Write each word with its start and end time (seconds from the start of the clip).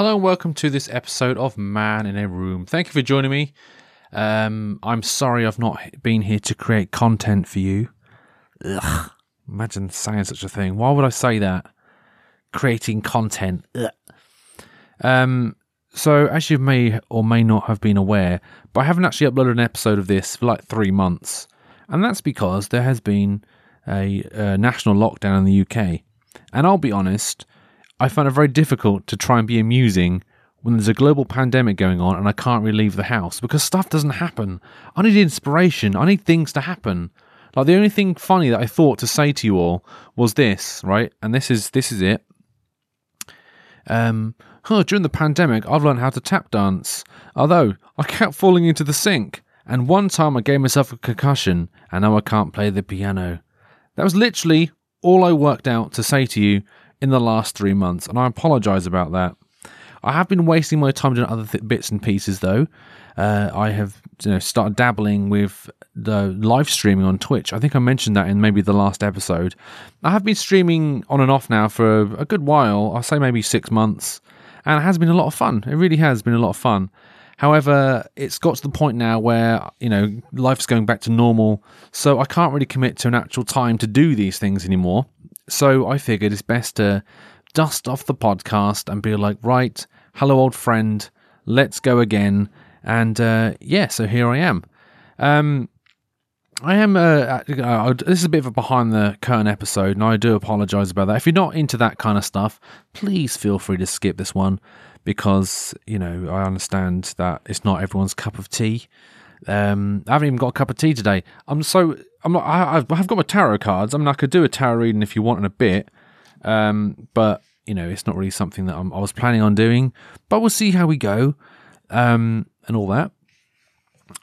Hello 0.00 0.14
and 0.14 0.24
welcome 0.24 0.54
to 0.54 0.70
this 0.70 0.88
episode 0.88 1.36
of 1.36 1.58
Man 1.58 2.06
in 2.06 2.16
a 2.16 2.26
Room. 2.26 2.64
Thank 2.64 2.86
you 2.86 2.92
for 2.94 3.02
joining 3.02 3.30
me. 3.30 3.52
Um, 4.14 4.78
I'm 4.82 5.02
sorry 5.02 5.44
I've 5.44 5.58
not 5.58 5.78
been 6.02 6.22
here 6.22 6.38
to 6.38 6.54
create 6.54 6.90
content 6.90 7.46
for 7.46 7.58
you. 7.58 7.90
Ugh, 8.64 9.10
imagine 9.46 9.90
saying 9.90 10.24
such 10.24 10.42
a 10.42 10.48
thing. 10.48 10.78
Why 10.78 10.90
would 10.90 11.04
I 11.04 11.10
say 11.10 11.38
that? 11.40 11.66
Creating 12.54 13.02
content. 13.02 13.66
Ugh. 13.74 13.90
Um, 15.04 15.56
so, 15.92 16.28
as 16.28 16.48
you 16.48 16.56
may 16.56 16.98
or 17.10 17.22
may 17.22 17.44
not 17.44 17.64
have 17.66 17.82
been 17.82 17.98
aware, 17.98 18.40
but 18.72 18.80
I 18.80 18.84
haven't 18.84 19.04
actually 19.04 19.30
uploaded 19.30 19.52
an 19.52 19.60
episode 19.60 19.98
of 19.98 20.06
this 20.06 20.34
for 20.34 20.46
like 20.46 20.64
three 20.64 20.90
months. 20.90 21.46
And 21.90 22.02
that's 22.02 22.22
because 22.22 22.68
there 22.68 22.84
has 22.84 23.00
been 23.00 23.44
a, 23.86 24.22
a 24.32 24.56
national 24.56 24.94
lockdown 24.94 25.36
in 25.36 25.44
the 25.44 25.60
UK. 25.60 26.00
And 26.54 26.66
I'll 26.66 26.78
be 26.78 26.90
honest, 26.90 27.44
I 28.00 28.08
find 28.08 28.26
it 28.26 28.32
very 28.32 28.48
difficult 28.48 29.06
to 29.08 29.16
try 29.16 29.38
and 29.38 29.46
be 29.46 29.60
amusing 29.60 30.22
when 30.62 30.74
there's 30.74 30.88
a 30.88 30.94
global 30.94 31.24
pandemic 31.26 31.76
going 31.76 32.00
on 32.00 32.16
and 32.16 32.26
I 32.26 32.32
can't 32.32 32.64
really 32.64 32.78
leave 32.78 32.96
the 32.96 33.04
house 33.04 33.40
because 33.40 33.62
stuff 33.62 33.90
doesn't 33.90 34.10
happen. 34.10 34.60
I 34.96 35.02
need 35.02 35.16
inspiration. 35.16 35.94
I 35.94 36.06
need 36.06 36.22
things 36.22 36.52
to 36.54 36.62
happen. 36.62 37.10
Like 37.54 37.66
the 37.66 37.76
only 37.76 37.88
thing 37.88 38.14
funny 38.14 38.48
that 38.50 38.60
I 38.60 38.66
thought 38.66 38.98
to 39.00 39.06
say 39.06 39.32
to 39.32 39.46
you 39.46 39.58
all 39.58 39.84
was 40.16 40.34
this, 40.34 40.82
right? 40.82 41.12
And 41.22 41.34
this 41.34 41.50
is 41.50 41.70
this 41.70 41.92
is 41.92 42.00
it. 42.00 42.24
Um, 43.86 44.34
huh, 44.64 44.82
during 44.82 45.02
the 45.02 45.08
pandemic, 45.08 45.68
I've 45.68 45.84
learned 45.84 45.98
how 45.98 46.10
to 46.10 46.20
tap 46.20 46.50
dance. 46.50 47.04
Although 47.34 47.74
I 47.98 48.04
kept 48.04 48.34
falling 48.34 48.64
into 48.64 48.84
the 48.84 48.92
sink, 48.92 49.42
and 49.66 49.88
one 49.88 50.08
time 50.08 50.36
I 50.36 50.42
gave 50.42 50.60
myself 50.60 50.92
a 50.92 50.96
concussion, 50.96 51.68
and 51.90 52.02
now 52.02 52.16
I 52.16 52.20
can't 52.20 52.52
play 52.52 52.70
the 52.70 52.82
piano. 52.82 53.40
That 53.96 54.04
was 54.04 54.14
literally 54.14 54.70
all 55.02 55.24
I 55.24 55.32
worked 55.32 55.66
out 55.66 55.92
to 55.94 56.02
say 56.02 56.26
to 56.26 56.40
you 56.40 56.62
in 57.00 57.10
the 57.10 57.20
last 57.20 57.56
three 57.56 57.74
months, 57.74 58.06
and 58.06 58.18
I 58.18 58.26
apologise 58.26 58.86
about 58.86 59.12
that. 59.12 59.36
I 60.02 60.12
have 60.12 60.28
been 60.28 60.46
wasting 60.46 60.80
my 60.80 60.92
time 60.92 61.14
doing 61.14 61.28
other 61.28 61.46
th- 61.46 61.66
bits 61.66 61.90
and 61.90 62.02
pieces, 62.02 62.40
though. 62.40 62.66
Uh, 63.16 63.50
I 63.52 63.70
have 63.70 64.00
you 64.24 64.30
know 64.30 64.38
started 64.38 64.76
dabbling 64.76 65.28
with 65.28 65.68
the 65.94 66.28
live 66.28 66.70
streaming 66.70 67.04
on 67.04 67.18
Twitch. 67.18 67.52
I 67.52 67.58
think 67.58 67.76
I 67.76 67.78
mentioned 67.78 68.16
that 68.16 68.28
in 68.28 68.40
maybe 68.40 68.62
the 68.62 68.72
last 68.72 69.02
episode. 69.02 69.54
I 70.02 70.10
have 70.10 70.24
been 70.24 70.34
streaming 70.34 71.04
on 71.08 71.20
and 71.20 71.30
off 71.30 71.50
now 71.50 71.68
for 71.68 72.02
a, 72.02 72.22
a 72.22 72.24
good 72.24 72.46
while. 72.46 72.92
I'll 72.94 73.02
say 73.02 73.18
maybe 73.18 73.42
six 73.42 73.70
months, 73.70 74.20
and 74.64 74.80
it 74.80 74.82
has 74.82 74.96
been 74.96 75.08
a 75.08 75.14
lot 75.14 75.26
of 75.26 75.34
fun. 75.34 75.64
It 75.66 75.74
really 75.74 75.96
has 75.96 76.22
been 76.22 76.34
a 76.34 76.38
lot 76.38 76.50
of 76.50 76.56
fun. 76.56 76.90
However, 77.40 78.06
it's 78.16 78.38
got 78.38 78.56
to 78.56 78.62
the 78.62 78.68
point 78.68 78.98
now 78.98 79.18
where, 79.18 79.66
you 79.80 79.88
know, 79.88 80.20
life's 80.32 80.66
going 80.66 80.84
back 80.84 81.00
to 81.02 81.10
normal, 81.10 81.64
so 81.90 82.20
I 82.20 82.26
can't 82.26 82.52
really 82.52 82.66
commit 82.66 82.98
to 82.98 83.08
an 83.08 83.14
actual 83.14 83.44
time 83.44 83.78
to 83.78 83.86
do 83.86 84.14
these 84.14 84.38
things 84.38 84.66
anymore. 84.66 85.06
So 85.50 85.88
I 85.88 85.98
figured 85.98 86.32
it's 86.32 86.42
best 86.42 86.76
to 86.76 87.02
dust 87.54 87.88
off 87.88 88.06
the 88.06 88.14
podcast 88.14 88.90
and 88.90 89.02
be 89.02 89.16
like, 89.16 89.36
right, 89.42 89.84
hello, 90.14 90.38
old 90.38 90.54
friend, 90.54 91.08
let's 91.44 91.80
go 91.80 91.98
again. 91.98 92.48
And 92.84 93.20
uh, 93.20 93.54
yeah, 93.60 93.88
so 93.88 94.06
here 94.06 94.28
I 94.28 94.38
am. 94.38 94.62
Um, 95.18 95.68
I 96.62 96.76
am. 96.76 96.96
Uh, 96.96 97.42
uh, 97.48 97.92
this 97.94 98.18
is 98.18 98.24
a 98.24 98.28
bit 98.28 98.38
of 98.38 98.46
a 98.46 98.50
behind 98.50 98.92
the 98.92 99.16
curtain 99.22 99.46
episode, 99.46 99.96
and 99.96 100.04
I 100.04 100.16
do 100.16 100.34
apologise 100.34 100.90
about 100.90 101.06
that. 101.06 101.16
If 101.16 101.26
you're 101.26 101.32
not 101.32 101.54
into 101.54 101.76
that 101.78 101.98
kind 101.98 102.18
of 102.18 102.24
stuff, 102.24 102.60
please 102.92 103.36
feel 103.36 103.58
free 103.58 103.78
to 103.78 103.86
skip 103.86 104.18
this 104.18 104.34
one 104.34 104.60
because 105.04 105.74
you 105.86 105.98
know 105.98 106.28
I 106.30 106.44
understand 106.44 107.14
that 107.16 107.40
it's 107.46 107.64
not 107.64 107.82
everyone's 107.82 108.12
cup 108.12 108.38
of 108.38 108.48
tea. 108.50 108.88
Um, 109.46 110.04
I 110.06 110.12
haven't 110.12 110.26
even 110.26 110.36
got 110.36 110.48
a 110.48 110.52
cup 110.52 110.70
of 110.70 110.76
tea 110.76 110.94
today. 110.94 111.24
I'm 111.48 111.62
so 111.62 111.96
I'm 112.24 112.32
not. 112.32 112.44
I, 112.44 112.76
I've 112.76 113.06
got 113.06 113.16
my 113.16 113.22
tarot 113.22 113.58
cards. 113.58 113.94
I 113.94 113.98
mean, 113.98 114.08
I 114.08 114.12
could 114.12 114.30
do 114.30 114.44
a 114.44 114.48
tarot 114.48 114.76
reading 114.76 115.02
if 115.02 115.16
you 115.16 115.22
want 115.22 115.38
in 115.38 115.44
a 115.44 115.50
bit, 115.50 115.90
um, 116.42 117.08
but 117.14 117.42
you 117.66 117.74
know, 117.74 117.88
it's 117.88 118.06
not 118.06 118.16
really 118.16 118.30
something 118.30 118.66
that 118.66 118.76
I'm, 118.76 118.92
i 118.92 118.98
was 118.98 119.12
planning 119.12 119.42
on 119.42 119.54
doing. 119.54 119.92
But 120.28 120.40
we'll 120.40 120.50
see 120.50 120.72
how 120.72 120.86
we 120.86 120.96
go, 120.96 121.34
um, 121.88 122.46
and 122.66 122.76
all 122.76 122.88
that. 122.88 123.12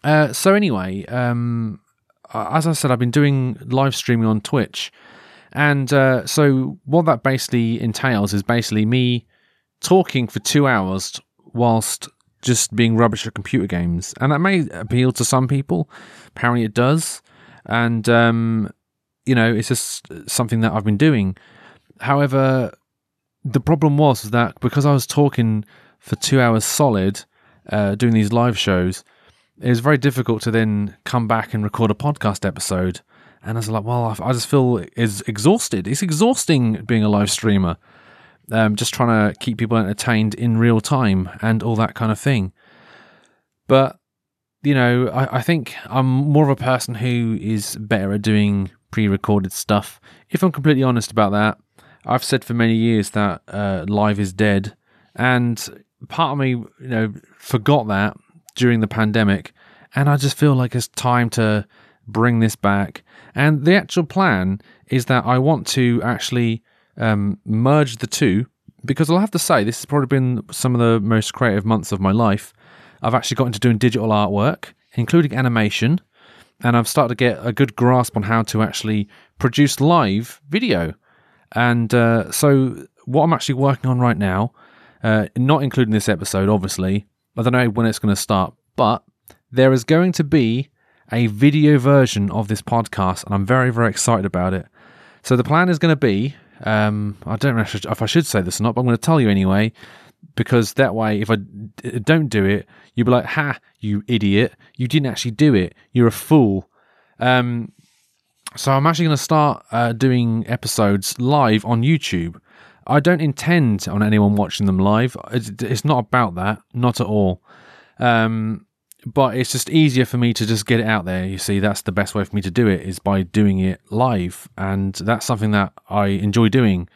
Uh, 0.03 0.33
so 0.33 0.53
anyway, 0.53 1.05
um, 1.05 1.79
as 2.33 2.67
I 2.67 2.73
said, 2.73 2.91
I've 2.91 2.99
been 2.99 3.11
doing 3.11 3.57
live 3.65 3.95
streaming 3.95 4.27
on 4.27 4.41
Twitch, 4.41 4.91
and 5.53 5.91
uh, 5.91 6.25
so 6.27 6.77
what 6.85 7.05
that 7.05 7.23
basically 7.23 7.81
entails 7.81 8.33
is 8.33 8.43
basically 8.43 8.85
me 8.85 9.25
talking 9.79 10.27
for 10.27 10.39
two 10.39 10.67
hours 10.67 11.19
whilst 11.53 12.09
just 12.41 12.75
being 12.75 12.95
rubbish 12.95 13.25
at 13.25 13.33
computer 13.33 13.67
games, 13.67 14.13
and 14.19 14.31
that 14.31 14.39
may 14.39 14.67
appeal 14.69 15.11
to 15.13 15.25
some 15.25 15.47
people. 15.47 15.89
Apparently, 16.27 16.63
it 16.63 16.73
does, 16.73 17.21
and 17.65 18.07
um, 18.09 18.71
you 19.25 19.35
know, 19.35 19.53
it's 19.53 19.67
just 19.67 20.07
something 20.29 20.61
that 20.61 20.73
I've 20.73 20.85
been 20.85 20.97
doing. 20.97 21.35
However, 21.99 22.71
the 23.43 23.59
problem 23.59 23.97
was 23.97 24.31
that 24.31 24.59
because 24.59 24.85
I 24.85 24.93
was 24.93 25.07
talking 25.07 25.65
for 25.99 26.15
two 26.15 26.39
hours 26.39 26.65
solid, 26.65 27.23
uh, 27.69 27.95
doing 27.95 28.13
these 28.13 28.31
live 28.31 28.57
shows, 28.57 29.03
it 29.59 29.69
was 29.69 29.79
very 29.79 29.97
difficult 29.97 30.41
to 30.43 30.51
then 30.51 30.95
come 31.03 31.27
back 31.27 31.53
and 31.53 31.63
record 31.63 31.91
a 31.91 31.95
podcast 31.95 32.45
episode. 32.45 33.01
And 33.43 33.57
I 33.57 33.59
was 33.59 33.69
like, 33.69 33.83
well, 33.83 34.15
I 34.21 34.33
just 34.33 34.47
feel 34.47 34.83
is 34.95 35.21
exhausted. 35.27 35.87
It's 35.87 36.01
exhausting 36.01 36.83
being 36.85 37.03
a 37.03 37.09
live 37.09 37.31
streamer 37.31 37.77
um, 38.51 38.75
just 38.75 38.93
trying 38.93 39.31
to 39.33 39.39
keep 39.39 39.57
people 39.57 39.77
entertained 39.77 40.33
in 40.35 40.57
real 40.57 40.79
time 40.79 41.29
and 41.41 41.63
all 41.63 41.75
that 41.75 41.95
kind 41.95 42.11
of 42.11 42.19
thing. 42.19 42.53
But 43.67 43.99
you 44.63 44.73
know, 44.73 45.07
I, 45.09 45.37
I 45.37 45.41
think 45.41 45.75
I'm 45.85 46.07
more 46.07 46.43
of 46.43 46.49
a 46.49 46.61
person 46.61 46.95
who 46.95 47.37
is 47.39 47.75
better 47.77 48.13
at 48.13 48.21
doing 48.21 48.71
pre-recorded 48.91 49.51
stuff. 49.51 50.01
If 50.29 50.43
I'm 50.43 50.51
completely 50.51 50.83
honest 50.83 51.11
about 51.11 51.31
that, 51.31 51.57
I've 52.05 52.23
said 52.23 52.43
for 52.43 52.53
many 52.53 52.73
years 52.73 53.11
that 53.11 53.41
uh, 53.47 53.85
live 53.87 54.19
is 54.19 54.33
dead, 54.33 54.75
and 55.15 55.85
part 56.07 56.33
of 56.33 56.37
me, 56.37 56.49
you 56.49 56.67
know, 56.79 57.13
forgot 57.37 57.87
that 57.87 58.17
during 58.55 58.79
the 58.79 58.87
pandemic, 58.87 59.53
and 59.95 60.09
I 60.09 60.17
just 60.17 60.37
feel 60.37 60.55
like 60.55 60.73
it's 60.73 60.87
time 60.87 61.29
to 61.31 61.67
bring 62.07 62.39
this 62.39 62.55
back. 62.55 63.03
And 63.35 63.65
the 63.65 63.75
actual 63.75 64.05
plan 64.05 64.61
is 64.87 65.05
that 65.05 65.25
I 65.25 65.37
want 65.37 65.67
to 65.67 66.01
actually 66.03 66.63
um, 66.97 67.39
merged 67.45 67.99
the 67.99 68.07
two 68.07 68.47
because 68.85 69.09
I'll 69.09 69.19
have 69.19 69.31
to 69.31 69.39
say 69.39 69.63
this 69.63 69.79
has 69.79 69.85
probably 69.85 70.07
been 70.07 70.43
some 70.51 70.75
of 70.75 70.79
the 70.79 70.99
most 70.99 71.33
creative 71.33 71.65
months 71.65 71.91
of 71.91 71.99
my 71.99 72.11
life. 72.11 72.53
I've 73.01 73.13
actually 73.13 73.35
got 73.35 73.47
into 73.47 73.59
doing 73.59 73.77
digital 73.77 74.09
artwork, 74.09 74.73
including 74.93 75.33
animation, 75.33 76.01
and 76.61 76.75
I've 76.75 76.87
started 76.87 77.09
to 77.09 77.15
get 77.15 77.45
a 77.45 77.53
good 77.53 77.75
grasp 77.75 78.15
on 78.17 78.23
how 78.23 78.41
to 78.43 78.63
actually 78.63 79.07
produce 79.37 79.79
live 79.79 80.41
video. 80.49 80.93
And 81.53 81.93
uh, 81.93 82.31
so, 82.31 82.87
what 83.05 83.23
I'm 83.23 83.33
actually 83.33 83.55
working 83.55 83.89
on 83.89 83.99
right 83.99 84.17
now, 84.17 84.53
uh, 85.03 85.27
not 85.37 85.63
including 85.63 85.93
this 85.93 86.09
episode, 86.09 86.49
obviously, 86.49 87.07
I 87.37 87.43
don't 87.43 87.53
know 87.53 87.69
when 87.69 87.85
it's 87.85 87.99
going 87.99 88.13
to 88.13 88.21
start, 88.21 88.53
but 88.75 89.03
there 89.51 89.71
is 89.71 89.83
going 89.83 90.11
to 90.13 90.23
be 90.23 90.69
a 91.11 91.27
video 91.27 91.77
version 91.77 92.29
of 92.31 92.47
this 92.47 92.61
podcast, 92.61 93.23
and 93.25 93.33
I'm 93.33 93.45
very, 93.45 93.71
very 93.71 93.89
excited 93.89 94.25
about 94.25 94.53
it. 94.53 94.65
So, 95.23 95.35
the 95.35 95.43
plan 95.43 95.69
is 95.69 95.79
going 95.79 95.91
to 95.91 95.95
be 95.95 96.35
um, 96.65 97.17
I 97.25 97.35
don't 97.35 97.55
know 97.55 97.61
if 97.61 98.01
I 98.01 98.05
should 98.05 98.25
say 98.25 98.41
this 98.41 98.59
or 98.59 98.63
not, 98.63 98.75
but 98.75 98.81
I'm 98.81 98.87
going 98.87 98.97
to 98.97 99.01
tell 99.01 99.21
you 99.21 99.29
anyway, 99.29 99.71
because 100.35 100.73
that 100.73 100.95
way, 100.95 101.21
if 101.21 101.29
I 101.29 101.35
don't 101.35 102.27
do 102.27 102.45
it, 102.45 102.67
you'll 102.95 103.05
be 103.05 103.11
like, 103.11 103.25
"Ha, 103.25 103.59
you 103.79 104.03
idiot! 104.07 104.53
You 104.75 104.87
didn't 104.87 105.07
actually 105.07 105.31
do 105.31 105.53
it. 105.53 105.75
You're 105.91 106.07
a 106.07 106.11
fool." 106.11 106.69
Um, 107.19 107.71
so 108.55 108.71
I'm 108.71 108.85
actually 108.87 109.05
going 109.05 109.17
to 109.17 109.23
start 109.23 109.65
uh, 109.71 109.93
doing 109.93 110.45
episodes 110.47 111.19
live 111.19 111.65
on 111.65 111.81
YouTube. 111.81 112.39
I 112.87 112.99
don't 112.99 113.21
intend 113.21 113.87
on 113.87 114.01
anyone 114.01 114.35
watching 114.35 114.65
them 114.65 114.79
live. 114.79 115.17
It's, 115.31 115.49
it's 115.61 115.83
not 115.83 115.99
about 115.99 116.35
that, 116.35 116.59
not 116.73 117.01
at 117.01 117.07
all. 117.07 117.43
Um, 117.99 118.66
but 119.13 119.35
it's 119.35 119.51
just 119.51 119.69
easier 119.69 120.05
for 120.05 120.17
me 120.17 120.33
to 120.33 120.45
just 120.45 120.65
get 120.65 120.79
it 120.79 120.85
out 120.85 121.05
there. 121.05 121.25
You 121.25 121.37
see, 121.37 121.59
that's 121.59 121.81
the 121.81 121.91
best 121.91 122.13
way 122.13 122.23
for 122.23 122.35
me 122.35 122.41
to 122.41 122.51
do 122.51 122.67
it 122.67 122.81
is 122.81 122.99
by 122.99 123.23
doing 123.23 123.59
it 123.59 123.79
live, 123.89 124.49
and 124.57 124.93
that's 124.95 125.25
something 125.25 125.51
that 125.51 125.73
I 125.89 126.07
enjoy 126.07 126.49
doing. 126.49 126.89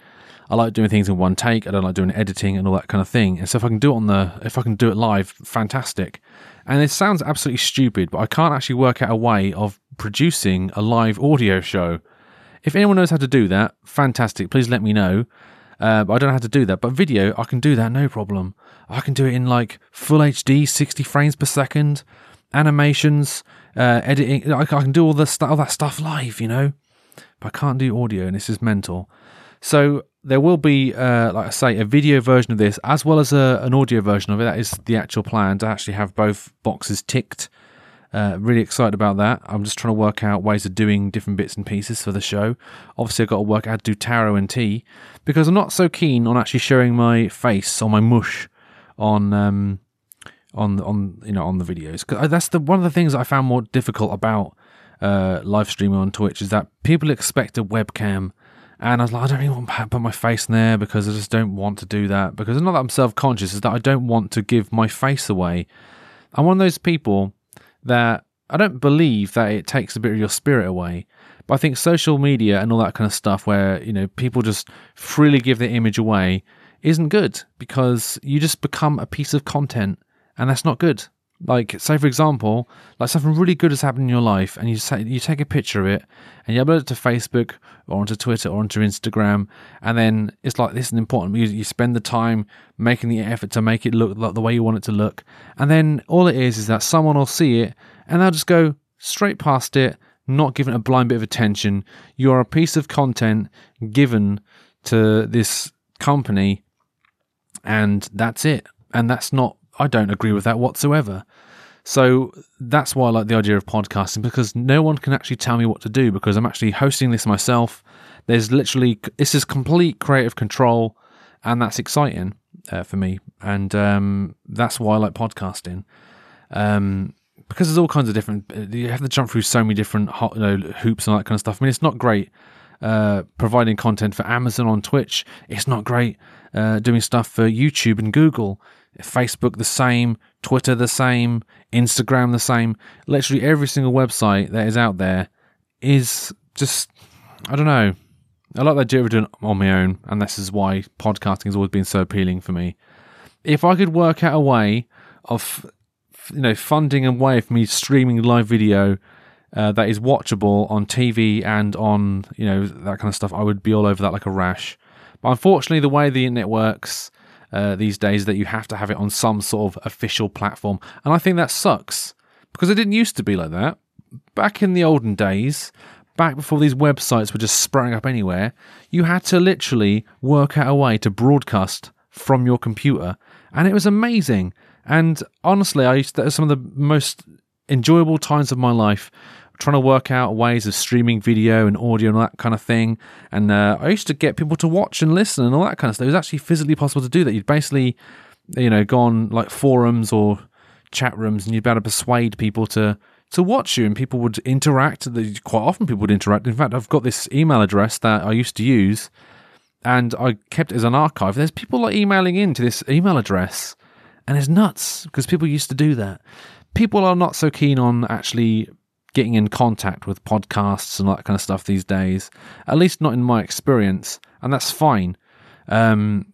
I 0.49 0.55
like 0.55 0.73
doing 0.73 0.89
things 0.89 1.07
in 1.07 1.17
one 1.17 1.35
take. 1.35 1.65
I 1.65 1.71
don't 1.71 1.83
like 1.83 1.95
doing 1.95 2.11
editing 2.11 2.57
and 2.57 2.67
all 2.67 2.73
that 2.73 2.89
kind 2.89 3.01
of 3.01 3.07
thing. 3.07 3.39
And 3.39 3.47
so 3.47 3.55
if 3.55 3.63
I 3.63 3.69
can 3.69 3.79
do 3.79 3.93
it 3.93 3.95
on 3.95 4.07
the, 4.07 4.33
if 4.41 4.57
I 4.57 4.61
can 4.61 4.75
do 4.75 4.89
it 4.89 4.97
live, 4.97 5.29
fantastic. 5.29 6.21
And 6.65 6.83
it 6.83 6.91
sounds 6.91 7.21
absolutely 7.21 7.59
stupid, 7.59 8.11
but 8.11 8.17
I 8.17 8.25
can't 8.25 8.53
actually 8.53 8.75
work 8.75 9.01
out 9.01 9.09
a 9.09 9.15
way 9.15 9.53
of 9.53 9.79
producing 9.97 10.69
a 10.73 10.81
live 10.81 11.17
audio 11.19 11.61
show. 11.61 12.01
If 12.63 12.75
anyone 12.75 12.97
knows 12.97 13.11
how 13.11 13.17
to 13.17 13.27
do 13.27 13.47
that, 13.47 13.75
fantastic. 13.85 14.51
Please 14.51 14.67
let 14.67 14.83
me 14.83 14.91
know. 14.91 15.25
Uh, 15.81 16.03
but 16.03 16.13
I 16.13 16.17
don't 16.19 16.27
know 16.27 16.33
how 16.33 16.37
to 16.37 16.47
do 16.47 16.65
that. 16.67 16.79
But 16.79 16.93
video, 16.93 17.33
I 17.37 17.43
can 17.43 17.59
do 17.59 17.75
that 17.75 17.91
no 17.91 18.07
problem. 18.07 18.53
I 18.87 19.01
can 19.01 19.15
do 19.15 19.25
it 19.25 19.33
in 19.33 19.47
like 19.47 19.79
full 19.91 20.19
HD, 20.19 20.69
60 20.69 21.03
frames 21.03 21.35
per 21.35 21.47
second, 21.47 22.03
animations, 22.53 23.43
uh, 23.75 24.01
editing. 24.03 24.53
I, 24.53 24.61
I 24.61 24.65
can 24.65 24.91
do 24.91 25.03
all 25.03 25.13
the 25.13 25.25
st- 25.25 25.49
all 25.49 25.57
that 25.57 25.71
stuff 25.71 25.99
live, 25.99 26.39
you 26.39 26.47
know. 26.47 26.73
But 27.39 27.55
I 27.55 27.59
can't 27.59 27.79
do 27.79 28.01
audio, 28.01 28.27
and 28.27 28.35
this 28.35 28.49
is 28.49 28.61
mental. 28.61 29.09
So 29.59 30.03
there 30.23 30.39
will 30.39 30.57
be, 30.57 30.93
uh, 30.93 31.33
like 31.33 31.47
I 31.47 31.49
say, 31.49 31.77
a 31.77 31.85
video 31.85 32.21
version 32.21 32.51
of 32.51 32.59
this 32.59 32.79
as 32.83 33.03
well 33.03 33.19
as 33.19 33.33
a, 33.33 33.59
an 33.63 33.73
audio 33.73 34.01
version 34.01 34.33
of 34.33 34.39
it. 34.39 34.43
That 34.43 34.59
is 34.59 34.71
the 34.85 34.95
actual 34.95 35.23
plan 35.23 35.57
to 35.59 35.65
actually 35.65 35.93
have 35.93 36.13
both 36.15 36.53
boxes 36.61 37.01
ticked. 37.01 37.49
Uh, 38.13 38.37
really 38.39 38.59
excited 38.59 38.93
about 38.93 39.15
that. 39.17 39.41
I'm 39.45 39.63
just 39.63 39.77
trying 39.77 39.93
to 39.93 39.99
work 39.99 40.21
out 40.21 40.43
ways 40.43 40.65
of 40.65 40.75
doing 40.75 41.11
different 41.11 41.37
bits 41.37 41.55
and 41.55 41.65
pieces 41.65 42.01
for 42.01 42.11
the 42.11 42.19
show. 42.19 42.57
Obviously, 42.97 43.23
I've 43.23 43.29
got 43.29 43.37
to 43.37 43.41
work 43.43 43.67
out 43.67 43.71
how 43.71 43.77
to 43.77 43.83
do 43.83 43.95
tarot 43.95 44.35
and 44.35 44.49
tea 44.49 44.83
because 45.23 45.47
I'm 45.47 45.53
not 45.53 45.71
so 45.71 45.87
keen 45.87 46.27
on 46.27 46.37
actually 46.37 46.59
showing 46.59 46.93
my 46.93 47.29
face 47.29 47.81
or 47.81 47.89
my 47.89 48.01
mush 48.01 48.49
on 48.97 49.31
um, 49.33 49.79
on 50.53 50.81
on 50.81 51.21
you 51.25 51.31
know 51.31 51.45
on 51.45 51.57
the 51.57 51.65
videos. 51.65 52.05
Cause 52.05 52.29
that's 52.29 52.49
the 52.49 52.59
one 52.59 52.79
of 52.79 52.83
the 52.83 52.91
things 52.91 53.15
I 53.15 53.23
found 53.23 53.47
more 53.47 53.61
difficult 53.61 54.13
about 54.13 54.57
uh, 55.01 55.39
live 55.43 55.69
streaming 55.69 55.97
on 55.97 56.11
Twitch 56.11 56.41
is 56.41 56.49
that 56.49 56.67
people 56.83 57.09
expect 57.09 57.57
a 57.57 57.63
webcam. 57.63 58.31
And 58.83 58.99
I 58.99 59.03
was 59.05 59.13
like, 59.13 59.23
I 59.23 59.27
don't 59.27 59.43
even 59.43 59.55
want 59.57 59.69
to 59.69 59.87
put 59.87 60.01
my 60.01 60.11
face 60.11 60.47
in 60.47 60.53
there 60.53 60.75
because 60.75 61.07
I 61.07 61.11
just 61.11 61.29
don't 61.29 61.55
want 61.55 61.77
to 61.79 61.85
do 61.85 62.07
that. 62.07 62.35
Because 62.35 62.57
it's 62.57 62.63
not 62.63 62.71
that 62.71 62.79
I'm 62.79 62.89
self 62.89 63.13
conscious, 63.13 63.53
is 63.53 63.61
that 63.61 63.71
I 63.71 63.77
don't 63.77 64.07
want 64.07 64.31
to 64.31 64.41
give 64.41 64.73
my 64.73 64.87
face 64.87 65.29
away. 65.29 65.67
I'm 66.33 66.45
one 66.45 66.57
of 66.57 66.65
those 66.65 66.79
people 66.79 67.33
that 67.83 68.25
I 68.49 68.57
don't 68.57 68.79
believe 68.79 69.33
that 69.33 69.51
it 69.51 69.67
takes 69.67 69.95
a 69.95 69.99
bit 69.99 70.11
of 70.11 70.17
your 70.17 70.29
spirit 70.29 70.67
away. 70.67 71.05
But 71.47 71.55
I 71.55 71.57
think 71.57 71.77
social 71.77 72.17
media 72.17 72.61
and 72.61 72.71
all 72.71 72.79
that 72.79 72.93
kind 72.93 73.05
of 73.05 73.13
stuff 73.13 73.47
where, 73.47 73.81
you 73.83 73.93
know, 73.93 74.07
people 74.07 74.41
just 74.41 74.69
freely 74.95 75.39
give 75.39 75.57
their 75.57 75.69
image 75.69 75.97
away 75.97 76.43
isn't 76.81 77.09
good 77.09 77.41
because 77.59 78.19
you 78.23 78.39
just 78.39 78.61
become 78.61 78.99
a 78.99 79.05
piece 79.05 79.33
of 79.33 79.45
content 79.45 79.99
and 80.37 80.49
that's 80.49 80.65
not 80.65 80.79
good. 80.79 81.05
Like, 81.43 81.79
say 81.79 81.97
for 81.97 82.07
example, 82.07 82.69
like 82.99 83.09
something 83.09 83.33
really 83.33 83.55
good 83.55 83.71
has 83.71 83.81
happened 83.81 84.03
in 84.03 84.09
your 84.09 84.21
life, 84.21 84.57
and 84.57 84.69
you 84.69 84.77
say 84.77 85.01
you 85.01 85.19
take 85.19 85.41
a 85.41 85.45
picture 85.45 85.81
of 85.81 85.87
it, 85.87 86.03
and 86.45 86.55
you 86.55 86.63
upload 86.63 86.81
it 86.81 86.87
to 86.87 86.93
Facebook 86.93 87.53
or 87.87 87.99
onto 87.99 88.15
Twitter 88.15 88.49
or 88.49 88.59
onto 88.59 88.79
Instagram, 88.79 89.47
and 89.81 89.97
then 89.97 90.31
it's 90.43 90.59
like 90.59 90.73
this 90.73 90.87
is 90.87 90.93
important. 90.93 91.35
You, 91.35 91.45
you 91.45 91.63
spend 91.63 91.95
the 91.95 91.99
time 91.99 92.45
making 92.77 93.09
the 93.09 93.19
effort 93.19 93.51
to 93.51 93.61
make 93.61 93.85
it 93.85 93.95
look 93.95 94.17
like 94.17 94.35
the 94.35 94.41
way 94.41 94.53
you 94.53 94.63
want 94.63 94.77
it 94.77 94.83
to 94.83 94.91
look, 94.91 95.23
and 95.57 95.71
then 95.71 96.03
all 96.07 96.27
it 96.27 96.35
is 96.35 96.57
is 96.57 96.67
that 96.67 96.83
someone 96.83 97.17
will 97.17 97.25
see 97.25 97.61
it, 97.61 97.73
and 98.07 98.21
they'll 98.21 98.31
just 98.31 98.47
go 98.47 98.75
straight 98.99 99.39
past 99.39 99.75
it, 99.75 99.97
not 100.27 100.53
giving 100.53 100.75
a 100.75 100.79
blind 100.79 101.09
bit 101.09 101.15
of 101.15 101.23
attention. 101.23 101.83
You 102.17 102.31
are 102.33 102.39
a 102.39 102.45
piece 102.45 102.77
of 102.77 102.87
content 102.87 103.47
given 103.91 104.41
to 104.83 105.25
this 105.25 105.71
company, 105.99 106.63
and 107.63 108.07
that's 108.13 108.45
it. 108.45 108.67
And 108.93 109.09
that's 109.09 109.31
not 109.31 109.55
I 109.81 109.87
don't 109.87 110.11
agree 110.11 110.31
with 110.31 110.43
that 110.43 110.59
whatsoever. 110.59 111.25
So 111.83 112.31
that's 112.59 112.95
why 112.95 113.07
I 113.07 113.11
like 113.11 113.27
the 113.27 113.35
idea 113.35 113.57
of 113.57 113.65
podcasting 113.65 114.21
because 114.21 114.55
no 114.55 114.83
one 114.83 114.97
can 114.99 115.13
actually 115.13 115.37
tell 115.37 115.57
me 115.57 115.65
what 115.65 115.81
to 115.81 115.89
do 115.89 116.11
because 116.11 116.37
I'm 116.37 116.45
actually 116.45 116.71
hosting 116.71 117.09
this 117.09 117.25
myself. 117.25 117.83
There's 118.27 118.51
literally 118.51 118.99
this 119.17 119.33
is 119.33 119.43
complete 119.43 119.99
creative 119.99 120.35
control, 120.35 120.95
and 121.43 121.59
that's 121.59 121.79
exciting 121.79 122.35
uh, 122.71 122.83
for 122.83 122.97
me, 122.97 123.19
and 123.41 123.73
um, 123.73 124.35
that's 124.47 124.79
why 124.79 124.93
I 124.93 124.97
like 124.99 125.13
podcasting. 125.13 125.83
Um, 126.51 127.15
because 127.47 127.67
there's 127.67 127.79
all 127.79 127.87
kinds 127.87 128.07
of 128.07 128.13
different. 128.13 128.51
You 128.71 128.89
have 128.89 129.01
to 129.01 129.09
jump 129.09 129.31
through 129.31 129.41
so 129.41 129.63
many 129.63 129.73
different 129.73 130.11
you 130.35 130.39
know, 130.39 130.57
hoops 130.57 131.07
and 131.07 131.13
all 131.13 131.17
that 131.17 131.25
kind 131.25 131.35
of 131.35 131.39
stuff. 131.39 131.59
I 131.59 131.65
mean, 131.65 131.69
it's 131.69 131.81
not 131.81 131.97
great 131.97 132.29
uh, 132.81 133.23
providing 133.37 133.75
content 133.75 134.13
for 134.13 134.25
Amazon 134.27 134.67
on 134.67 134.81
Twitch. 134.81 135.25
It's 135.49 135.67
not 135.67 135.83
great 135.83 136.17
uh, 136.53 136.79
doing 136.79 137.01
stuff 137.01 137.27
for 137.27 137.49
YouTube 137.49 137.99
and 137.99 138.13
Google. 138.13 138.61
Facebook 138.99 139.57
the 139.57 139.63
same, 139.63 140.17
Twitter 140.41 140.75
the 140.75 140.87
same, 140.87 141.43
Instagram 141.71 142.31
the 142.31 142.39
same. 142.39 142.75
Literally 143.07 143.41
every 143.43 143.67
single 143.67 143.93
website 143.93 144.49
that 144.49 144.67
is 144.67 144.77
out 144.77 144.97
there 144.97 145.29
is 145.81 146.33
just 146.55 146.89
I 147.47 147.55
don't 147.55 147.65
know. 147.65 147.93
I 148.57 148.63
like 148.63 148.75
that 148.75 148.81
idea 148.81 149.01
of 149.01 149.09
doing 149.09 149.23
it 149.23 149.29
on 149.41 149.57
my 149.57 149.71
own, 149.71 149.99
and 150.05 150.21
this 150.21 150.37
is 150.37 150.51
why 150.51 150.83
podcasting 150.99 151.45
has 151.45 151.55
always 151.55 151.71
been 151.71 151.85
so 151.85 152.01
appealing 152.01 152.41
for 152.41 152.51
me. 152.51 152.75
If 153.43 153.63
I 153.63 153.75
could 153.75 153.89
work 153.89 154.23
out 154.23 154.35
a 154.35 154.39
way 154.39 154.87
of 155.25 155.65
you 156.33 156.41
know 156.41 156.53
funding 156.53 157.05
a 157.05 157.11
way 157.11 157.41
for 157.41 157.53
me 157.53 157.65
streaming 157.65 158.21
live 158.21 158.47
video 158.47 158.97
uh, 159.55 159.71
that 159.71 159.89
is 159.89 159.99
watchable 159.99 160.69
on 160.69 160.85
TV 160.85 161.43
and 161.43 161.75
on 161.75 162.25
you 162.35 162.45
know 162.45 162.67
that 162.67 162.99
kind 162.99 163.09
of 163.09 163.15
stuff, 163.15 163.33
I 163.33 163.41
would 163.41 163.63
be 163.63 163.73
all 163.73 163.85
over 163.85 164.03
that 164.03 164.13
like 164.13 164.25
a 164.25 164.31
rash. 164.31 164.77
But 165.21 165.29
unfortunately, 165.29 165.79
the 165.79 165.89
way 165.89 166.09
the 166.09 166.25
internet 166.25 166.49
works, 166.49 167.11
uh, 167.51 167.75
these 167.75 167.97
days 167.97 168.25
that 168.25 168.35
you 168.35 168.45
have 168.45 168.67
to 168.69 168.77
have 168.77 168.91
it 168.91 168.97
on 168.97 169.09
some 169.09 169.41
sort 169.41 169.75
of 169.75 169.85
official 169.85 170.29
platform. 170.29 170.79
And 171.03 171.13
I 171.13 171.17
think 171.17 171.37
that 171.37 171.51
sucks 171.51 172.13
because 172.53 172.69
it 172.69 172.75
didn't 172.75 172.93
used 172.93 173.17
to 173.17 173.23
be 173.23 173.35
like 173.35 173.51
that. 173.51 173.77
Back 174.35 174.61
in 174.61 174.73
the 174.73 174.83
olden 174.83 175.15
days, 175.15 175.71
back 176.17 176.35
before 176.35 176.59
these 176.59 176.75
websites 176.75 177.33
were 177.33 177.39
just 177.39 177.59
sprang 177.59 177.93
up 177.93 178.05
anywhere, 178.05 178.53
you 178.89 179.03
had 179.03 179.23
to 179.25 179.39
literally 179.39 180.05
work 180.21 180.57
out 180.57 180.67
a 180.67 180.75
way 180.75 180.97
to 180.99 181.09
broadcast 181.09 181.91
from 182.09 182.45
your 182.45 182.57
computer. 182.57 183.17
And 183.53 183.67
it 183.67 183.73
was 183.73 183.85
amazing. 183.85 184.53
And 184.85 185.21
honestly, 185.43 185.85
I 185.85 185.95
used 185.95 186.15
to, 186.15 186.23
have 186.23 186.33
some 186.33 186.49
of 186.49 186.49
the 186.49 186.71
most 186.75 187.23
enjoyable 187.69 188.17
times 188.17 188.51
of 188.51 188.57
my 188.57 188.71
life 188.71 189.09
trying 189.61 189.75
to 189.75 189.79
work 189.79 190.09
out 190.09 190.35
ways 190.35 190.65
of 190.65 190.73
streaming 190.73 191.21
video 191.21 191.67
and 191.67 191.77
audio 191.77 192.09
and 192.09 192.17
all 192.17 192.23
that 192.23 192.37
kind 192.37 192.55
of 192.55 192.61
thing. 192.61 192.97
And 193.31 193.51
uh, 193.51 193.77
I 193.79 193.89
used 193.89 194.07
to 194.07 194.13
get 194.13 194.35
people 194.35 194.57
to 194.57 194.67
watch 194.67 195.01
and 195.01 195.13
listen 195.13 195.45
and 195.45 195.53
all 195.53 195.63
that 195.63 195.77
kind 195.77 195.89
of 195.89 195.95
stuff. 195.95 196.05
It 196.05 196.07
was 196.07 196.15
actually 196.15 196.39
physically 196.39 196.75
possible 196.75 197.01
to 197.01 197.09
do 197.09 197.23
that. 197.23 197.33
You'd 197.33 197.45
basically, 197.45 197.95
you 198.57 198.69
know, 198.69 198.83
go 198.83 198.99
on 198.99 199.29
like 199.29 199.51
forums 199.51 200.11
or 200.11 200.39
chat 200.91 201.15
rooms 201.17 201.45
and 201.45 201.53
you'd 201.53 201.63
be 201.63 201.69
able 201.69 201.79
to 201.79 201.83
persuade 201.83 202.37
people 202.37 202.65
to 202.67 202.97
to 203.31 203.41
watch 203.41 203.77
you 203.77 203.85
and 203.85 203.95
people 203.95 204.19
would 204.19 204.39
interact. 204.39 205.07
Quite 205.45 205.61
often 205.61 205.85
people 205.85 206.01
would 206.01 206.11
interact. 206.11 206.47
In 206.47 206.53
fact, 206.53 206.73
I've 206.73 206.89
got 206.89 207.03
this 207.03 207.29
email 207.31 207.61
address 207.61 207.97
that 207.99 208.23
I 208.23 208.33
used 208.33 208.57
to 208.57 208.63
use 208.63 209.09
and 209.85 210.13
I 210.19 210.37
kept 210.49 210.73
it 210.73 210.75
as 210.75 210.83
an 210.83 210.95
archive. 210.95 211.35
There's 211.35 211.51
people 211.51 211.79
like 211.79 211.95
emailing 211.95 212.35
into 212.35 212.61
this 212.61 212.83
email 212.89 213.17
address 213.17 213.77
and 214.27 214.37
it's 214.37 214.49
nuts 214.49 215.05
because 215.05 215.27
people 215.27 215.47
used 215.47 215.69
to 215.69 215.75
do 215.75 215.95
that. 215.95 216.19
People 216.73 217.05
are 217.05 217.15
not 217.15 217.35
so 217.35 217.49
keen 217.49 217.79
on 217.79 218.05
actually 218.09 218.67
getting 219.13 219.33
in 219.33 219.47
contact 219.47 220.07
with 220.07 220.23
podcasts 220.23 220.99
and 220.99 221.09
that 221.09 221.23
kind 221.23 221.35
of 221.35 221.41
stuff 221.41 221.63
these 221.63 221.83
days. 221.83 222.29
At 222.67 222.77
least 222.77 223.01
not 223.01 223.13
in 223.13 223.23
my 223.23 223.41
experience, 223.41 224.19
and 224.41 224.51
that's 224.51 224.71
fine. 224.71 225.17
Um, 225.67 226.33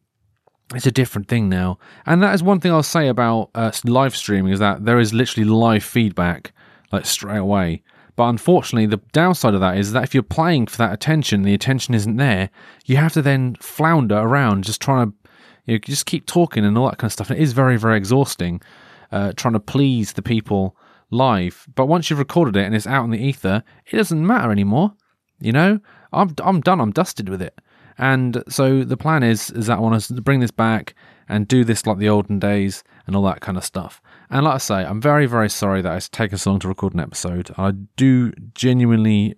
it's 0.76 0.86
a 0.86 0.92
different 0.92 1.28
thing 1.28 1.48
now, 1.50 1.80
and 2.06 2.22
that 2.22 2.36
is 2.36 2.44
one 2.44 2.60
thing 2.60 2.72
I'll 2.72 2.84
say 2.84 3.08
about 3.08 3.50
uh, 3.56 3.72
live 3.86 4.16
streaming 4.16 4.52
is 4.52 4.60
that 4.60 4.86
there 4.86 5.00
is 5.00 5.14
literally 5.14 5.50
live 5.50 5.84
feedback 5.84 6.52
like 6.92 7.06
straight 7.06 7.38
away. 7.38 7.84
But 8.18 8.30
unfortunately, 8.30 8.88
the 8.88 9.02
downside 9.14 9.54
of 9.54 9.60
that 9.60 9.78
is 9.78 9.92
that 9.92 10.04
if 10.04 10.14
you're 10.14 10.24
playing 10.24 10.66
for 10.68 10.78
that 10.78 10.92
attention, 10.92 11.44
the 11.44 11.54
attention 11.54 11.94
isn't 11.94 12.18
there. 12.18 12.50
You 12.86 12.98
have 12.98 13.14
to 13.14 13.22
then 13.22 13.56
flounder 13.62 14.18
around, 14.18 14.64
just 14.64 14.82
trying 14.82 15.12
to, 15.12 15.18
you 15.66 15.76
know, 15.76 15.80
just 15.80 16.08
keep 16.08 16.26
talking 16.26 16.66
and 16.66 16.76
all 16.78 16.90
that 16.90 16.98
kind 16.98 17.10
of 17.10 17.14
stuff. 17.14 17.30
And 17.30 17.40
it 17.40 17.44
is 17.44 17.54
very, 17.54 17.78
very 17.78 17.96
exhausting, 17.96 18.60
uh, 19.12 19.34
trying 19.36 19.54
to 19.54 19.60
please 19.60 20.14
the 20.14 20.24
people 20.24 20.76
live. 21.10 21.68
But 21.76 21.86
once 21.86 22.10
you've 22.10 22.20
recorded 22.20 22.56
it 22.56 22.66
and 22.66 22.76
it's 22.76 22.88
out 22.88 23.06
in 23.06 23.12
the 23.12 23.24
ether, 23.24 23.64
it 23.86 23.98
doesn't 23.98 24.26
matter 24.26 24.52
anymore. 24.52 24.94
You 25.40 25.52
know, 25.52 25.80
I'm 26.12 26.34
I'm 26.44 26.62
done. 26.62 26.82
I'm 26.82 26.92
dusted 26.92 27.30
with 27.30 27.42
it. 27.42 27.60
And 27.98 28.44
so 28.48 28.84
the 28.84 28.98
plan 28.98 29.24
is 29.24 29.50
is 29.52 29.68
that 29.68 29.78
I 29.78 29.82
want 29.82 30.02
to 30.02 30.22
bring 30.22 30.40
this 30.40 30.52
back 30.52 30.96
and 31.30 31.48
do 31.48 31.64
this 31.64 31.86
like 31.86 31.98
the 31.98 32.10
olden 32.10 32.40
days 32.40 32.84
and 33.06 33.16
all 33.16 33.24
that 33.24 33.42
kind 33.42 33.58
of 33.58 33.66
stuff. 33.66 34.02
And 34.30 34.46
like 34.46 34.56
I 34.56 34.58
say, 34.60 34.76
I'm 34.76 35.02
very 35.02 35.26
very 35.26 35.50
sorry 35.50 35.82
that 35.82 35.96
it's 35.96 36.10
taken 36.10 36.38
so 36.38 36.52
long 36.52 36.60
to 36.60 36.68
record 36.68 36.94
an 36.94 37.00
episode. 37.00 37.52
I 37.58 37.72
do 37.72 38.32
genuinely 38.54 39.36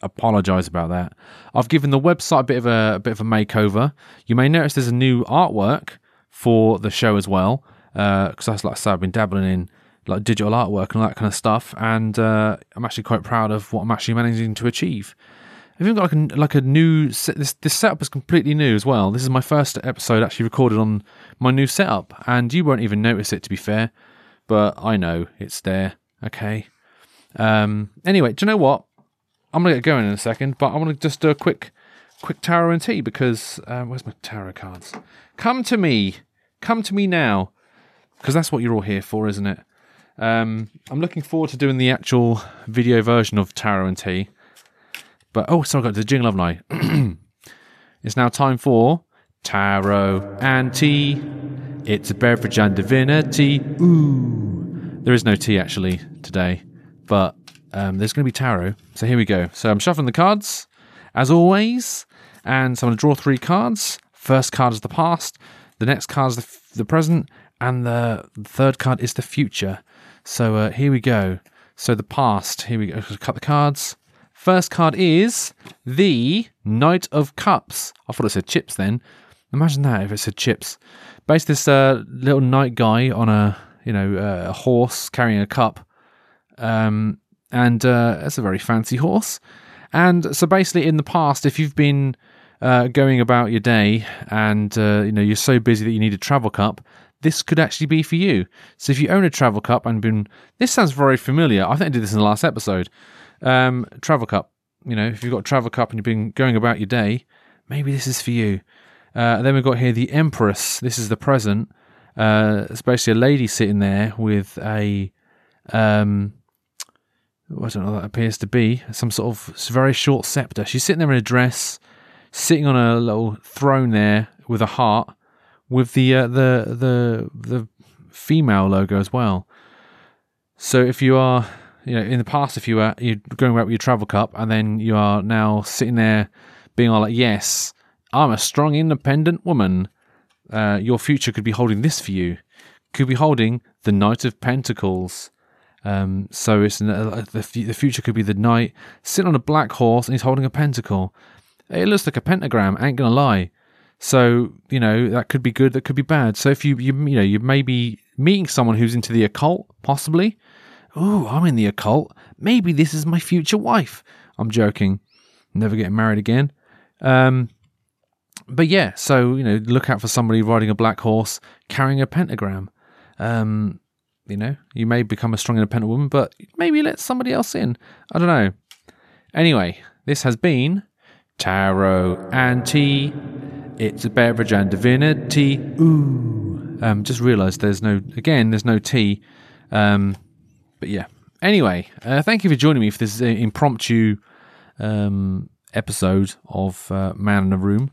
apologize 0.00 0.68
about 0.68 0.90
that. 0.90 1.12
I've 1.54 1.68
given 1.68 1.90
the 1.90 2.00
website 2.00 2.40
a 2.40 2.44
bit 2.44 2.58
of 2.58 2.66
a, 2.66 2.94
a 2.96 2.98
bit 2.98 3.12
of 3.12 3.20
a 3.20 3.24
makeover. 3.24 3.92
You 4.26 4.36
may 4.36 4.48
notice 4.48 4.74
there's 4.74 4.88
a 4.88 4.94
new 4.94 5.24
artwork 5.24 5.98
for 6.30 6.78
the 6.78 6.90
show 6.90 7.16
as 7.16 7.26
well. 7.26 7.64
Because 7.92 8.48
uh, 8.48 8.58
like 8.62 8.72
I 8.72 8.74
said, 8.74 8.92
I've 8.92 9.00
been 9.00 9.10
dabbling 9.10 9.44
in 9.44 9.68
like 10.08 10.24
digital 10.24 10.52
artwork 10.52 10.92
and 10.92 11.02
all 11.02 11.08
that 11.08 11.16
kind 11.16 11.28
of 11.28 11.34
stuff. 11.34 11.74
And 11.78 12.18
uh, 12.18 12.56
I'm 12.74 12.84
actually 12.84 13.04
quite 13.04 13.22
proud 13.22 13.50
of 13.50 13.72
what 13.72 13.82
I'm 13.82 13.90
actually 13.90 14.14
managing 14.14 14.54
to 14.54 14.66
achieve. 14.66 15.14
I've 15.76 15.86
even 15.86 15.94
got 15.94 16.12
like 16.12 16.32
a, 16.32 16.36
like 16.36 16.54
a 16.56 16.60
new 16.60 17.12
set, 17.12 17.36
this 17.36 17.52
this 17.52 17.74
setup 17.74 18.02
is 18.02 18.08
completely 18.08 18.52
new 18.52 18.74
as 18.74 18.84
well. 18.84 19.12
This 19.12 19.22
is 19.22 19.30
my 19.30 19.40
first 19.40 19.78
episode 19.84 20.24
actually 20.24 20.44
recorded 20.44 20.78
on 20.78 21.04
my 21.38 21.52
new 21.52 21.68
setup, 21.68 22.24
and 22.26 22.52
you 22.52 22.64
won't 22.64 22.80
even 22.80 23.00
notice 23.00 23.32
it 23.32 23.44
to 23.44 23.50
be 23.50 23.56
fair, 23.56 23.92
but 24.48 24.74
I 24.76 24.96
know 24.96 25.26
it's 25.38 25.60
there. 25.60 25.94
Okay. 26.24 26.66
Um. 27.36 27.90
Anyway, 28.04 28.32
do 28.32 28.44
you 28.44 28.46
know 28.48 28.56
what? 28.56 28.84
I'm 29.54 29.62
gonna 29.62 29.76
get 29.76 29.84
going 29.84 30.04
in 30.04 30.12
a 30.12 30.18
second, 30.18 30.58
but 30.58 30.72
I 30.72 30.76
want 30.76 30.88
to 30.88 30.94
just 30.96 31.20
do 31.20 31.30
a 31.30 31.34
quick 31.34 31.70
quick 32.22 32.40
tarot 32.40 32.72
and 32.72 32.82
tea 32.82 33.00
because 33.00 33.60
um, 33.68 33.88
where's 33.88 34.04
my 34.04 34.14
tarot 34.22 34.54
cards? 34.54 34.92
Come 35.36 35.62
to 35.64 35.76
me, 35.76 36.16
come 36.60 36.82
to 36.82 36.94
me 36.94 37.06
now, 37.06 37.52
because 38.18 38.34
that's 38.34 38.50
what 38.50 38.62
you're 38.62 38.74
all 38.74 38.80
here 38.80 39.02
for, 39.02 39.28
isn't 39.28 39.46
it? 39.46 39.60
Um, 40.18 40.68
I'm 40.90 41.00
looking 41.00 41.22
forward 41.22 41.50
to 41.50 41.56
doing 41.56 41.78
the 41.78 41.90
actual 41.90 42.42
video 42.66 43.02
version 43.02 43.38
of 43.38 43.54
Tarot 43.54 43.86
and 43.86 43.96
Tea. 43.96 44.28
But 45.32 45.46
oh, 45.48 45.62
sorry, 45.62 45.82
I 45.82 45.86
got 45.88 45.94
the 45.94 46.04
jingle, 46.04 46.32
haven't 46.32 46.40
I? 46.70 47.16
it's 48.02 48.16
now 48.16 48.28
time 48.28 48.58
for 48.58 49.04
Tarot 49.44 50.38
and 50.40 50.74
Tea. 50.74 51.22
It's 51.84 52.10
a 52.10 52.14
beverage 52.14 52.58
and 52.58 52.74
divinity. 52.74 53.60
Ooh. 53.80 54.98
There 55.02 55.14
is 55.14 55.24
no 55.24 55.36
tea 55.36 55.58
actually 55.58 56.00
today, 56.22 56.62
but 57.06 57.36
um, 57.72 57.98
there's 57.98 58.12
going 58.12 58.24
to 58.24 58.28
be 58.28 58.32
tarot. 58.32 58.74
So 58.94 59.06
here 59.06 59.16
we 59.16 59.24
go. 59.24 59.48
So 59.52 59.70
I'm 59.70 59.78
shuffling 59.78 60.06
the 60.06 60.12
cards, 60.12 60.66
as 61.14 61.30
always. 61.30 62.04
And 62.44 62.76
so 62.76 62.86
I'm 62.86 62.90
going 62.90 62.96
to 62.96 63.00
draw 63.00 63.14
three 63.14 63.38
cards. 63.38 63.98
First 64.12 64.52
card 64.52 64.72
is 64.72 64.80
the 64.80 64.88
past, 64.88 65.38
the 65.78 65.86
next 65.86 66.06
card 66.06 66.32
is 66.32 66.36
the, 66.36 66.42
f- 66.42 66.68
the 66.74 66.84
present, 66.84 67.30
and 67.60 67.86
the 67.86 68.28
third 68.44 68.78
card 68.78 69.00
is 69.00 69.14
the 69.14 69.22
future. 69.22 69.78
So 70.28 70.56
uh, 70.56 70.70
here 70.70 70.92
we 70.92 71.00
go. 71.00 71.38
So 71.74 71.94
the 71.94 72.02
past. 72.02 72.62
Here 72.62 72.78
we 72.78 72.88
go. 72.88 73.00
Cut 73.18 73.34
the 73.34 73.40
cards. 73.40 73.96
First 74.34 74.70
card 74.70 74.94
is 74.94 75.54
the 75.86 76.46
Knight 76.66 77.08
of 77.10 77.34
Cups. 77.34 77.94
I 78.06 78.12
thought 78.12 78.26
it 78.26 78.30
said 78.30 78.46
chips 78.46 78.74
then. 78.74 79.00
Imagine 79.54 79.82
that 79.82 80.02
if 80.02 80.12
it 80.12 80.18
said 80.18 80.36
chips. 80.36 80.76
Based 81.26 81.48
this 81.48 81.66
uh, 81.66 82.04
little 82.06 82.42
knight 82.42 82.74
guy 82.74 83.08
on 83.08 83.30
a 83.30 83.56
you 83.86 83.92
know 83.94 84.18
uh, 84.18 84.50
a 84.50 84.52
horse 84.52 85.08
carrying 85.08 85.40
a 85.40 85.46
cup, 85.46 85.80
um, 86.58 87.18
and 87.50 87.84
uh, 87.86 88.20
it's 88.20 88.36
a 88.36 88.42
very 88.42 88.58
fancy 88.58 88.96
horse. 88.96 89.40
And 89.94 90.36
so 90.36 90.46
basically, 90.46 90.86
in 90.86 90.98
the 90.98 91.02
past, 91.02 91.46
if 91.46 91.58
you've 91.58 91.74
been 91.74 92.14
uh, 92.60 92.88
going 92.88 93.20
about 93.20 93.50
your 93.50 93.60
day 93.60 94.04
and 94.28 94.76
uh, 94.76 95.02
you 95.06 95.12
know 95.12 95.22
you're 95.22 95.36
so 95.36 95.58
busy 95.58 95.86
that 95.86 95.92
you 95.92 96.00
need 96.00 96.12
a 96.12 96.18
travel 96.18 96.50
cup, 96.50 96.82
this 97.22 97.42
could 97.42 97.58
actually 97.58 97.86
be 97.86 98.02
for 98.02 98.16
you. 98.16 98.46
So 98.76 98.92
if 98.92 99.00
you 99.00 99.08
own 99.08 99.24
a 99.24 99.30
travel 99.30 99.60
cup 99.60 99.86
and 99.86 100.00
been, 100.00 100.28
this 100.58 100.70
sounds 100.70 100.92
very 100.92 101.16
familiar. 101.16 101.64
I 101.64 101.76
think 101.76 101.86
I 101.86 101.88
did 101.90 102.02
this 102.02 102.12
in 102.12 102.18
the 102.18 102.24
last 102.24 102.44
episode. 102.44 102.88
Um, 103.42 103.86
travel 104.00 104.26
cup. 104.26 104.52
You 104.84 104.94
know, 104.96 105.06
if 105.06 105.22
you've 105.22 105.32
got 105.32 105.38
a 105.38 105.42
travel 105.42 105.70
cup 105.70 105.90
and 105.90 105.98
you've 105.98 106.04
been 106.04 106.30
going 106.30 106.56
about 106.56 106.78
your 106.78 106.86
day, 106.86 107.24
maybe 107.68 107.92
this 107.92 108.06
is 108.06 108.22
for 108.22 108.30
you. 108.30 108.60
Uh, 109.14 109.42
then 109.42 109.54
we've 109.54 109.64
got 109.64 109.78
here 109.78 109.92
the 109.92 110.12
Empress. 110.12 110.80
This 110.80 110.98
is 110.98 111.08
the 111.08 111.16
present. 111.16 111.70
Uh, 112.16 112.66
it's 112.70 112.82
basically 112.82 113.12
a 113.18 113.22
lady 113.22 113.46
sitting 113.46 113.78
there 113.80 114.12
with 114.16 114.58
a, 114.58 115.12
um, 115.72 116.34
I 117.50 117.68
don't 117.68 117.84
know 117.84 117.92
what 117.92 118.00
that 118.00 118.06
appears 118.06 118.38
to 118.38 118.46
be, 118.46 118.82
some 118.92 119.10
sort 119.10 119.36
of 119.36 119.56
very 119.68 119.92
short 119.92 120.24
scepter. 120.24 120.64
She's 120.64 120.84
sitting 120.84 120.98
there 120.98 121.10
in 121.10 121.16
a 121.16 121.22
dress, 121.22 121.78
sitting 122.30 122.66
on 122.66 122.76
a 122.76 122.98
little 122.98 123.36
throne 123.42 123.90
there 123.90 124.28
with 124.48 124.62
a 124.62 124.66
heart, 124.66 125.14
with 125.68 125.92
the 125.92 126.14
uh, 126.14 126.26
the 126.26 126.64
the 126.66 127.30
the 127.34 127.68
female 128.10 128.68
logo 128.68 128.98
as 128.98 129.12
well. 129.12 129.46
So 130.56 130.82
if 130.82 131.00
you 131.00 131.16
are, 131.16 131.46
you 131.84 131.94
know, 131.94 132.02
in 132.02 132.18
the 132.18 132.24
past, 132.24 132.56
if 132.56 132.66
you 132.66 132.76
were 132.76 132.94
you're 132.98 133.16
going 133.36 133.52
about 133.52 133.66
with 133.66 133.72
your 133.72 133.78
travel 133.78 134.06
cup, 134.06 134.32
and 134.34 134.50
then 134.50 134.80
you 134.80 134.96
are 134.96 135.22
now 135.22 135.62
sitting 135.62 135.94
there 135.94 136.30
being 136.76 136.90
all 136.90 137.00
like, 137.00 137.14
"Yes, 137.14 137.72
I'm 138.12 138.30
a 138.30 138.38
strong, 138.38 138.74
independent 138.74 139.44
woman," 139.44 139.88
uh, 140.50 140.78
your 140.82 140.98
future 140.98 141.32
could 141.32 141.44
be 141.44 141.52
holding 141.52 141.82
this 141.82 142.00
for 142.00 142.12
you. 142.12 142.38
Could 142.92 143.08
be 143.08 143.14
holding 143.14 143.60
the 143.84 143.92
Knight 143.92 144.24
of 144.24 144.40
Pentacles. 144.40 145.30
Um, 145.84 146.28
so 146.30 146.62
it's 146.62 146.82
uh, 146.82 147.24
the 147.32 147.64
the 147.64 147.72
future 147.72 148.02
could 148.02 148.14
be 148.14 148.22
the 148.22 148.34
knight 148.34 148.72
sitting 149.02 149.28
on 149.28 149.34
a 149.34 149.38
black 149.38 149.72
horse 149.72 150.08
and 150.08 150.14
he's 150.14 150.22
holding 150.22 150.44
a 150.44 150.50
pentacle. 150.50 151.14
It 151.70 151.86
looks 151.86 152.06
like 152.06 152.16
a 152.16 152.20
pentagram. 152.20 152.76
Ain't 152.80 152.96
gonna 152.96 153.14
lie. 153.14 153.50
So 154.00 154.52
you 154.70 154.78
know 154.78 155.10
that 155.10 155.28
could 155.28 155.42
be 155.42 155.52
good, 155.52 155.72
that 155.72 155.82
could 155.82 155.96
be 155.96 156.02
bad. 156.02 156.36
So 156.36 156.50
if 156.50 156.64
you 156.64 156.76
you 156.78 156.92
you 156.92 157.16
know 157.16 157.22
you 157.22 157.40
may 157.40 157.62
be 157.62 157.98
meeting 158.16 158.46
someone 158.46 158.76
who's 158.76 158.94
into 158.94 159.12
the 159.12 159.24
occult, 159.24 159.66
possibly. 159.82 160.36
Oh, 160.96 161.26
I'm 161.28 161.44
in 161.44 161.56
the 161.56 161.66
occult. 161.66 162.12
Maybe 162.38 162.72
this 162.72 162.94
is 162.94 163.06
my 163.06 163.20
future 163.20 163.58
wife. 163.58 164.02
I'm 164.38 164.50
joking. 164.50 165.00
Never 165.54 165.76
getting 165.76 165.94
married 165.94 166.18
again. 166.18 166.52
Um, 167.00 167.50
but 168.48 168.68
yeah, 168.68 168.94
so 168.94 169.34
you 169.34 169.44
know, 169.44 169.56
look 169.64 169.90
out 169.90 170.00
for 170.00 170.08
somebody 170.08 170.42
riding 170.42 170.70
a 170.70 170.74
black 170.74 171.00
horse 171.00 171.40
carrying 171.68 172.00
a 172.00 172.06
pentagram. 172.06 172.70
Um, 173.18 173.80
you 174.26 174.36
know, 174.36 174.56
you 174.74 174.86
may 174.86 175.02
become 175.02 175.34
a 175.34 175.38
strong 175.38 175.58
independent 175.58 175.90
woman, 175.90 176.08
but 176.08 176.34
maybe 176.56 176.82
let 176.82 177.00
somebody 177.00 177.32
else 177.32 177.54
in. 177.54 177.76
I 178.12 178.18
don't 178.18 178.28
know. 178.28 178.52
Anyway, 179.34 179.78
this 180.06 180.22
has 180.22 180.36
been 180.36 180.82
Tarot 181.38 182.30
and 182.32 182.64
Tea 182.66 183.12
it's 183.78 184.04
a 184.04 184.10
beverage 184.10 184.52
and 184.52 184.70
divinity. 184.70 185.56
Ooh. 185.80 186.78
Um, 186.82 187.02
just 187.04 187.20
realised 187.20 187.60
there's 187.60 187.82
no, 187.82 188.00
again, 188.16 188.50
there's 188.50 188.64
no 188.64 188.78
tea. 188.78 189.22
Um, 189.70 190.16
but 190.80 190.88
yeah. 190.88 191.06
Anyway, 191.40 191.88
uh, 192.04 192.22
thank 192.22 192.44
you 192.44 192.50
for 192.50 192.56
joining 192.56 192.80
me 192.80 192.90
for 192.90 192.98
this 192.98 193.22
uh, 193.22 193.26
impromptu 193.26 194.16
um, 194.78 195.48
episode 195.74 196.34
of 196.48 196.90
uh, 196.90 197.12
Man 197.16 197.46
in 197.46 197.52
a 197.52 197.56
Room. 197.56 197.90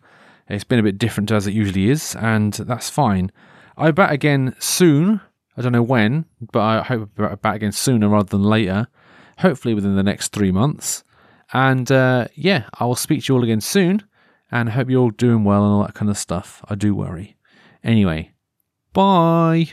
It's 0.50 0.64
been 0.64 0.80
a 0.80 0.84
bit 0.84 0.98
different 0.98 1.32
as 1.32 1.48
it 1.48 1.54
usually 1.54 1.90
is, 1.90 2.16
and 2.16 2.54
that's 2.54 2.90
fine. 2.90 3.32
I'll 3.78 3.88
be 3.88 3.94
back 3.94 4.12
again 4.12 4.56
soon. 4.60 5.22
I 5.58 5.62
don't 5.62 5.72
know 5.72 5.84
when, 5.84 6.26
but 6.40 6.62
I 6.62 6.82
hope 6.84 7.10
I'll 7.18 7.30
be 7.30 7.36
back 7.38 7.58
again 7.58 7.72
sooner 7.72 8.10
rather 8.10 8.30
than 8.30 8.44
later. 8.44 8.88
Hopefully 9.40 9.74
within 9.74 9.96
the 9.96 10.04
next 10.04 10.32
three 10.32 10.52
months. 10.52 11.04
And 11.54 11.92
uh, 11.92 12.28
yeah, 12.36 12.66
I 12.80 12.86
will 12.86 12.96
speak 12.96 13.24
to 13.24 13.34
you 13.34 13.38
all 13.38 13.44
again 13.44 13.62
soon 13.62 14.04
and 14.52 14.70
hope 14.70 14.90
you're 14.90 15.02
all 15.02 15.10
doing 15.12 15.44
well 15.44 15.64
and 15.64 15.74
all 15.74 15.84
that 15.84 15.94
kind 15.94 16.10
of 16.10 16.18
stuff. 16.18 16.64
I 16.70 16.76
do 16.76 16.96
worry. 16.96 17.38
Anyway, 17.84 18.32
bye. 18.94 19.70